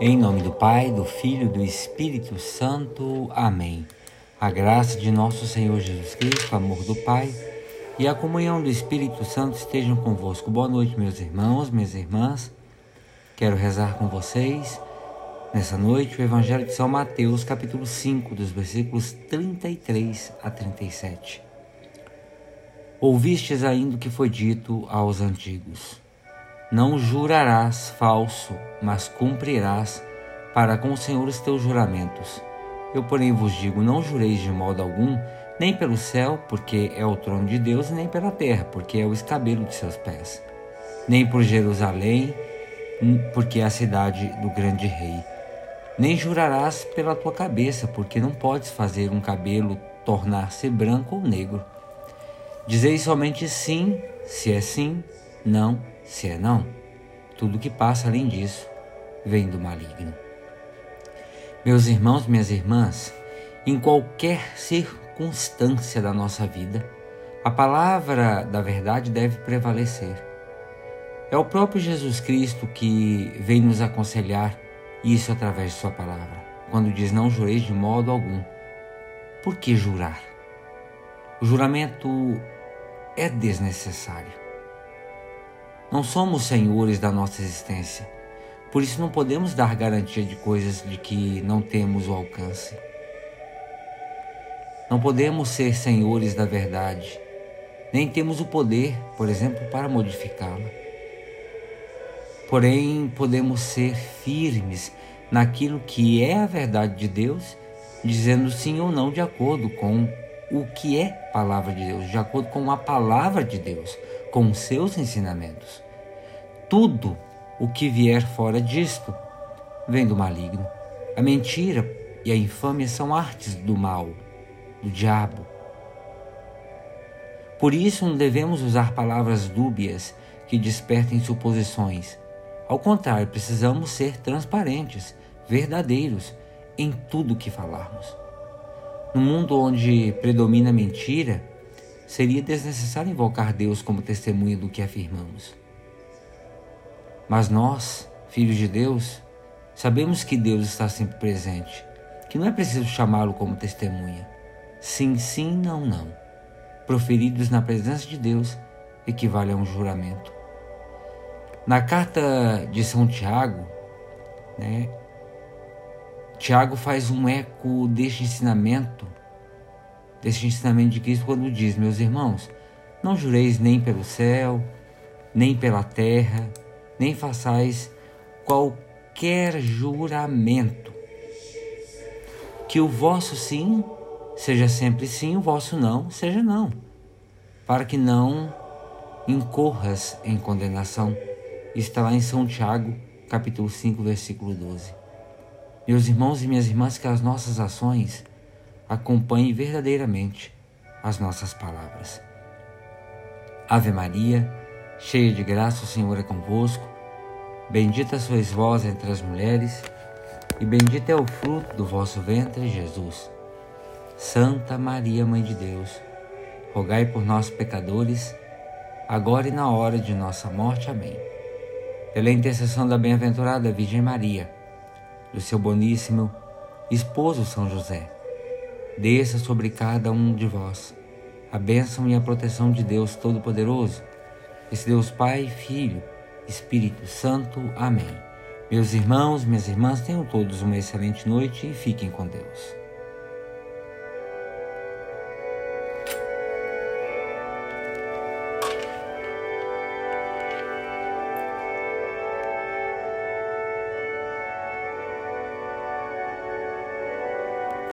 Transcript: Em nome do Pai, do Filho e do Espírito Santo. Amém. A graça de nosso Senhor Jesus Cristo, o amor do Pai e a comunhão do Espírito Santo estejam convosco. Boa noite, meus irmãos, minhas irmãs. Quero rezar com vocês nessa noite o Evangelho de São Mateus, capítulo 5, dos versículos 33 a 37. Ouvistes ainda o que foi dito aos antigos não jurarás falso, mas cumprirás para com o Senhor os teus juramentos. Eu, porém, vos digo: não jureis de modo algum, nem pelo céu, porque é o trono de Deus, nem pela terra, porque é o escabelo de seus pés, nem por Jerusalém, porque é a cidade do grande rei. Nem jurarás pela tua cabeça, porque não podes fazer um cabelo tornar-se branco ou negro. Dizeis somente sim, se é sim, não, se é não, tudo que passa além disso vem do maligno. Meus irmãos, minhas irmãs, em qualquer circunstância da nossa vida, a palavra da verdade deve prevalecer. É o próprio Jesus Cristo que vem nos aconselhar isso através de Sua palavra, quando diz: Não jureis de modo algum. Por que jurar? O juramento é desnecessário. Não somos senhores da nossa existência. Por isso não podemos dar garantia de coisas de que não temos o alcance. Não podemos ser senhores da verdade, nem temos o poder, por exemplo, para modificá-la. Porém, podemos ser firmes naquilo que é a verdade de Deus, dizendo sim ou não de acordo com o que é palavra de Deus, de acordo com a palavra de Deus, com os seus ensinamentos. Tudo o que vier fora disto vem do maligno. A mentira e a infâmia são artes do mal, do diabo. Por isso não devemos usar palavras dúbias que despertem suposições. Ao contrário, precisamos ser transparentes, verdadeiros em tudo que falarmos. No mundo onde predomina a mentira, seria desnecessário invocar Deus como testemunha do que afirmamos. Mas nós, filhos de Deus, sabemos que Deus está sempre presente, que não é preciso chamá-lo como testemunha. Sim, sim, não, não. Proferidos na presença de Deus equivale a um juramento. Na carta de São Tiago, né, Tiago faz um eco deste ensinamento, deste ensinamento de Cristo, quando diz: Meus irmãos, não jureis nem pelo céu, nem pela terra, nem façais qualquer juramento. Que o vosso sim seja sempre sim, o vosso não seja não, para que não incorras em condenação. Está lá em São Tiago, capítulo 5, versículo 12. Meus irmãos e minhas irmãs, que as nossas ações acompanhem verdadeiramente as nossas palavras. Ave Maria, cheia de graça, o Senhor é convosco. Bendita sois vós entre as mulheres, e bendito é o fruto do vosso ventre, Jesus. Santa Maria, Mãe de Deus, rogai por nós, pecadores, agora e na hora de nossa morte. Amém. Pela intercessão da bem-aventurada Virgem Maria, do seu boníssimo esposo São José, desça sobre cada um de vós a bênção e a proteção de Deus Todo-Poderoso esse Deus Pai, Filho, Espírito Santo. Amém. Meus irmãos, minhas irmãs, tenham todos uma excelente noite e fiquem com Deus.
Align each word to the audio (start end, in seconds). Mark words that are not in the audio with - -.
Em 0.00 0.18
nome 0.18 0.42
do 0.42 0.50
Pai, 0.50 0.90
do 0.90 1.04
Filho 1.04 1.44
e 1.44 1.48
do 1.48 1.62
Espírito 1.62 2.36
Santo. 2.36 3.30
Amém. 3.32 3.86
A 4.40 4.50
graça 4.50 4.98
de 4.98 5.08
nosso 5.08 5.46
Senhor 5.46 5.78
Jesus 5.78 6.16
Cristo, 6.16 6.52
o 6.52 6.56
amor 6.56 6.82
do 6.82 6.96
Pai 6.96 7.32
e 7.96 8.08
a 8.08 8.14
comunhão 8.14 8.60
do 8.60 8.68
Espírito 8.68 9.24
Santo 9.24 9.56
estejam 9.56 9.94
convosco. 9.94 10.50
Boa 10.50 10.66
noite, 10.66 10.98
meus 10.98 11.20
irmãos, 11.20 11.70
minhas 11.70 11.94
irmãs. 11.94 12.52
Quero 13.36 13.54
rezar 13.54 13.94
com 13.96 14.08
vocês 14.08 14.80
nessa 15.54 15.78
noite 15.78 16.20
o 16.20 16.24
Evangelho 16.24 16.66
de 16.66 16.74
São 16.74 16.88
Mateus, 16.88 17.44
capítulo 17.44 17.86
5, 17.86 18.34
dos 18.34 18.50
versículos 18.50 19.12
33 19.12 20.32
a 20.42 20.50
37. 20.50 21.40
Ouvistes 23.00 23.62
ainda 23.62 23.94
o 23.94 23.98
que 23.98 24.10
foi 24.10 24.28
dito 24.28 24.86
aos 24.88 25.20
antigos 25.20 26.03
não 26.74 26.98
jurarás 26.98 27.90
falso, 27.90 28.52
mas 28.82 29.06
cumprirás 29.06 30.02
para 30.52 30.76
com 30.76 30.92
o 30.92 30.96
Senhor 30.96 31.28
os 31.28 31.38
teus 31.38 31.62
juramentos. 31.62 32.42
Eu, 32.92 33.04
porém, 33.04 33.30
vos 33.30 33.52
digo: 33.52 33.80
não 33.80 34.02
jureis 34.02 34.40
de 34.40 34.50
modo 34.50 34.82
algum, 34.82 35.16
nem 35.60 35.72
pelo 35.72 35.96
céu, 35.96 36.36
porque 36.48 36.90
é 36.96 37.06
o 37.06 37.14
trono 37.14 37.46
de 37.46 37.60
Deus, 37.60 37.92
nem 37.92 38.08
pela 38.08 38.32
terra, 38.32 38.64
porque 38.64 38.98
é 38.98 39.06
o 39.06 39.12
escabelo 39.12 39.64
de 39.66 39.72
seus 39.72 39.96
pés, 39.96 40.42
nem 41.08 41.24
por 41.24 41.44
Jerusalém, 41.44 42.34
porque 43.32 43.60
é 43.60 43.64
a 43.64 43.70
cidade 43.70 44.26
do 44.42 44.50
grande 44.50 44.88
rei. 44.88 45.22
Nem 45.96 46.16
jurarás 46.16 46.84
pela 46.96 47.14
tua 47.14 47.30
cabeça, 47.30 47.86
porque 47.86 48.18
não 48.18 48.32
podes 48.32 48.70
fazer 48.70 49.12
um 49.12 49.20
cabelo 49.20 49.78
tornar-se 50.04 50.68
branco 50.68 51.14
ou 51.14 51.22
negro. 51.22 51.64
Dizeis 52.66 53.02
somente 53.02 53.48
sim, 53.48 54.02
se 54.26 54.52
é 54.52 54.60
sim, 54.60 55.04
não, 55.44 55.80
se 56.02 56.28
é 56.28 56.38
não, 56.38 56.66
tudo 57.36 57.58
que 57.58 57.68
passa 57.68 58.08
além 58.08 58.26
disso 58.26 58.66
vem 59.26 59.48
do 59.48 59.58
maligno. 59.58 60.14
Meus 61.64 61.86
irmãos, 61.86 62.26
minhas 62.26 62.50
irmãs, 62.50 63.14
em 63.66 63.78
qualquer 63.78 64.56
circunstância 64.56 66.00
da 66.00 66.12
nossa 66.12 66.46
vida, 66.46 66.88
a 67.44 67.50
palavra 67.50 68.44
da 68.44 68.60
verdade 68.60 69.10
deve 69.10 69.38
prevalecer. 69.38 70.14
É 71.30 71.36
o 71.36 71.44
próprio 71.44 71.80
Jesus 71.80 72.20
Cristo 72.20 72.66
que 72.66 73.32
vem 73.40 73.60
nos 73.60 73.80
aconselhar 73.80 74.58
isso 75.02 75.32
através 75.32 75.72
de 75.72 75.78
Sua 75.78 75.90
palavra, 75.90 76.42
quando 76.70 76.92
diz: 76.92 77.12
Não 77.12 77.28
jureis 77.28 77.62
de 77.62 77.72
modo 77.72 78.10
algum. 78.10 78.42
Por 79.42 79.56
que 79.56 79.76
jurar? 79.76 80.22
O 81.40 81.44
juramento 81.44 82.40
é 83.16 83.28
desnecessário. 83.28 84.43
Não 85.94 86.02
somos 86.02 86.42
senhores 86.42 86.98
da 86.98 87.12
nossa 87.12 87.40
existência. 87.40 88.04
Por 88.72 88.82
isso 88.82 89.00
não 89.00 89.08
podemos 89.08 89.54
dar 89.54 89.76
garantia 89.76 90.24
de 90.24 90.34
coisas 90.34 90.82
de 90.84 90.96
que 90.96 91.40
não 91.42 91.62
temos 91.62 92.08
o 92.08 92.12
alcance. 92.12 92.76
Não 94.90 94.98
podemos 94.98 95.50
ser 95.50 95.72
senhores 95.72 96.34
da 96.34 96.44
verdade, 96.44 97.16
nem 97.92 98.08
temos 98.08 98.40
o 98.40 98.44
poder, 98.44 98.98
por 99.16 99.28
exemplo, 99.28 99.64
para 99.70 99.88
modificá-la. 99.88 100.68
Porém, 102.50 103.08
podemos 103.14 103.60
ser 103.60 103.94
firmes 103.94 104.90
naquilo 105.30 105.78
que 105.78 106.24
é 106.24 106.38
a 106.38 106.46
verdade 106.46 106.96
de 106.96 107.06
Deus, 107.06 107.56
dizendo 108.02 108.50
sim 108.50 108.80
ou 108.80 108.90
não 108.90 109.12
de 109.12 109.20
acordo 109.20 109.70
com 109.70 110.08
o 110.50 110.66
que 110.66 110.98
é 110.98 111.10
palavra 111.32 111.72
de 111.72 111.84
Deus, 111.84 112.10
de 112.10 112.18
acordo 112.18 112.48
com 112.48 112.68
a 112.68 112.76
palavra 112.76 113.44
de 113.44 113.60
Deus, 113.60 113.96
com 114.32 114.50
os 114.50 114.58
seus 114.58 114.98
ensinamentos. 114.98 115.84
Tudo 116.68 117.16
o 117.60 117.68
que 117.68 117.88
vier 117.88 118.26
fora 118.26 118.60
disto 118.60 119.14
vem 119.88 120.06
do 120.06 120.16
maligno. 120.16 120.66
A 121.16 121.22
mentira 121.22 121.88
e 122.24 122.32
a 122.32 122.36
infâmia 122.36 122.88
são 122.88 123.14
artes 123.14 123.54
do 123.54 123.76
mal, 123.76 124.08
do 124.82 124.90
diabo. 124.90 125.46
Por 127.58 127.74
isso 127.74 128.06
não 128.06 128.16
devemos 128.16 128.62
usar 128.62 128.92
palavras 128.92 129.48
dúbias 129.48 130.14
que 130.48 130.58
despertem 130.58 131.20
suposições. 131.20 132.18
Ao 132.68 132.78
contrário, 132.78 133.26
precisamos 133.26 133.90
ser 133.90 134.16
transparentes, 134.16 135.14
verdadeiros 135.48 136.34
em 136.78 136.92
tudo 137.10 137.36
que 137.36 137.50
falarmos. 137.50 138.16
No 139.14 139.20
mundo 139.20 139.58
onde 139.58 140.12
predomina 140.20 140.70
a 140.70 140.72
mentira, 140.72 141.42
seria 142.06 142.42
desnecessário 142.42 143.10
invocar 143.10 143.52
Deus 143.52 143.80
como 143.82 144.02
testemunha 144.02 144.56
do 144.56 144.68
que 144.68 144.82
afirmamos. 144.82 145.63
Mas 147.28 147.48
nós, 147.48 148.10
filhos 148.28 148.56
de 148.56 148.68
Deus, 148.68 149.22
sabemos 149.74 150.24
que 150.24 150.36
Deus 150.36 150.64
está 150.64 150.88
sempre 150.88 151.16
presente, 151.18 151.84
que 152.28 152.38
não 152.38 152.46
é 152.46 152.52
preciso 152.52 152.86
chamá-lo 152.86 153.34
como 153.34 153.56
testemunha. 153.56 154.28
Sim, 154.80 155.16
sim, 155.16 155.56
não, 155.56 155.80
não. 155.80 156.06
Proferidos 156.86 157.48
na 157.48 157.62
presença 157.62 158.06
de 158.06 158.18
Deus 158.18 158.58
equivale 159.06 159.52
a 159.52 159.56
um 159.56 159.64
juramento. 159.64 160.32
Na 161.66 161.80
carta 161.80 162.68
de 162.70 162.84
São 162.84 163.06
Tiago, 163.06 163.66
né, 164.58 164.90
Tiago 166.38 166.76
faz 166.76 167.10
um 167.10 167.26
eco 167.26 167.88
deste 167.88 168.24
ensinamento, 168.24 169.06
deste 170.20 170.46
ensinamento 170.46 170.90
de 170.90 171.00
Cristo, 171.00 171.24
quando 171.24 171.50
diz: 171.50 171.76
Meus 171.76 172.00
irmãos, 172.00 172.50
não 173.02 173.16
jureis 173.16 173.58
nem 173.58 173.80
pelo 173.80 174.04
céu, 174.04 174.62
nem 175.34 175.56
pela 175.56 175.82
terra, 175.82 176.50
nem 176.98 177.14
façais 177.14 177.90
qualquer 178.44 179.60
juramento. 179.60 180.92
Que 182.68 182.80
o 182.80 182.88
vosso 182.88 183.36
sim 183.36 183.84
seja 184.36 184.68
sempre 184.68 185.06
sim, 185.06 185.36
o 185.36 185.40
vosso 185.40 185.76
não 185.76 186.10
seja 186.10 186.42
não, 186.42 186.70
para 187.66 187.84
que 187.84 187.96
não 187.96 188.52
incorras 189.28 190.16
em 190.24 190.36
condenação. 190.36 191.16
Está 191.74 192.02
lá 192.02 192.12
em 192.12 192.20
São 192.20 192.46
Tiago, 192.46 192.94
capítulo 193.28 193.68
5, 193.68 194.02
versículo 194.02 194.54
12. 194.54 194.94
Meus 195.86 196.08
irmãos 196.08 196.42
e 196.42 196.48
minhas 196.48 196.66
irmãs, 196.66 196.98
que 196.98 197.06
as 197.06 197.20
nossas 197.20 197.60
ações 197.60 198.24
acompanhem 198.88 199.52
verdadeiramente 199.52 200.54
as 201.02 201.18
nossas 201.18 201.52
palavras. 201.52 202.20
Ave 203.68 203.92
Maria, 203.92 204.50
cheia 204.98 205.32
de 205.32 205.42
graça, 205.42 205.84
o 205.84 205.86
Senhor 205.86 206.18
é 206.18 206.22
convosco. 206.22 206.86
Bendita 207.70 208.18
sois 208.18 208.52
vós 208.52 208.84
entre 208.84 209.10
as 209.10 209.22
mulheres, 209.22 209.82
e 210.60 210.64
bendito 210.64 211.10
é 211.10 211.14
o 211.14 211.26
fruto 211.26 211.76
do 211.76 211.84
vosso 211.84 212.20
ventre, 212.20 212.68
Jesus. 212.68 213.30
Santa 214.16 214.78
Maria, 214.78 215.26
Mãe 215.26 215.42
de 215.42 215.54
Deus, 215.54 216.00
rogai 216.72 217.06
por 217.06 217.24
nós, 217.24 217.50
pecadores, 217.50 218.34
agora 219.08 219.48
e 219.48 219.50
na 219.50 219.68
hora 219.70 219.98
de 219.98 220.14
nossa 220.14 220.50
morte. 220.50 220.90
Amém. 220.90 221.16
Pela 222.12 222.30
intercessão 222.30 222.86
da 222.86 222.96
bem-aventurada 222.96 223.72
Virgem 223.72 224.00
Maria, 224.00 224.50
do 225.32 225.40
seu 225.40 225.58
boníssimo 225.58 226.30
esposo 226.90 227.44
São 227.44 227.68
José, 227.68 228.08
desça 228.96 229.38
sobre 229.38 229.70
cada 229.70 230.12
um 230.12 230.34
de 230.34 230.46
vós 230.46 230.94
a 231.54 231.58
bênção 231.58 232.08
e 232.08 232.16
a 232.16 232.20
proteção 232.20 232.72
de 232.72 232.82
Deus 232.82 233.14
Todo-Poderoso 233.14 234.02
esse 234.74 234.88
Deus 234.88 235.08
Pai, 235.08 235.46
Filho, 235.46 236.02
Espírito 236.48 237.06
Santo. 237.06 237.60
Amém. 237.76 238.10
Meus 238.68 238.92
irmãos, 238.92 239.44
minhas 239.44 239.68
irmãs, 239.68 240.00
tenham 240.00 240.24
todos 240.24 240.62
uma 240.62 240.76
excelente 240.76 241.28
noite 241.28 241.68
e 241.68 241.72
fiquem 241.72 242.10
com 242.10 242.26
Deus. 242.26 242.83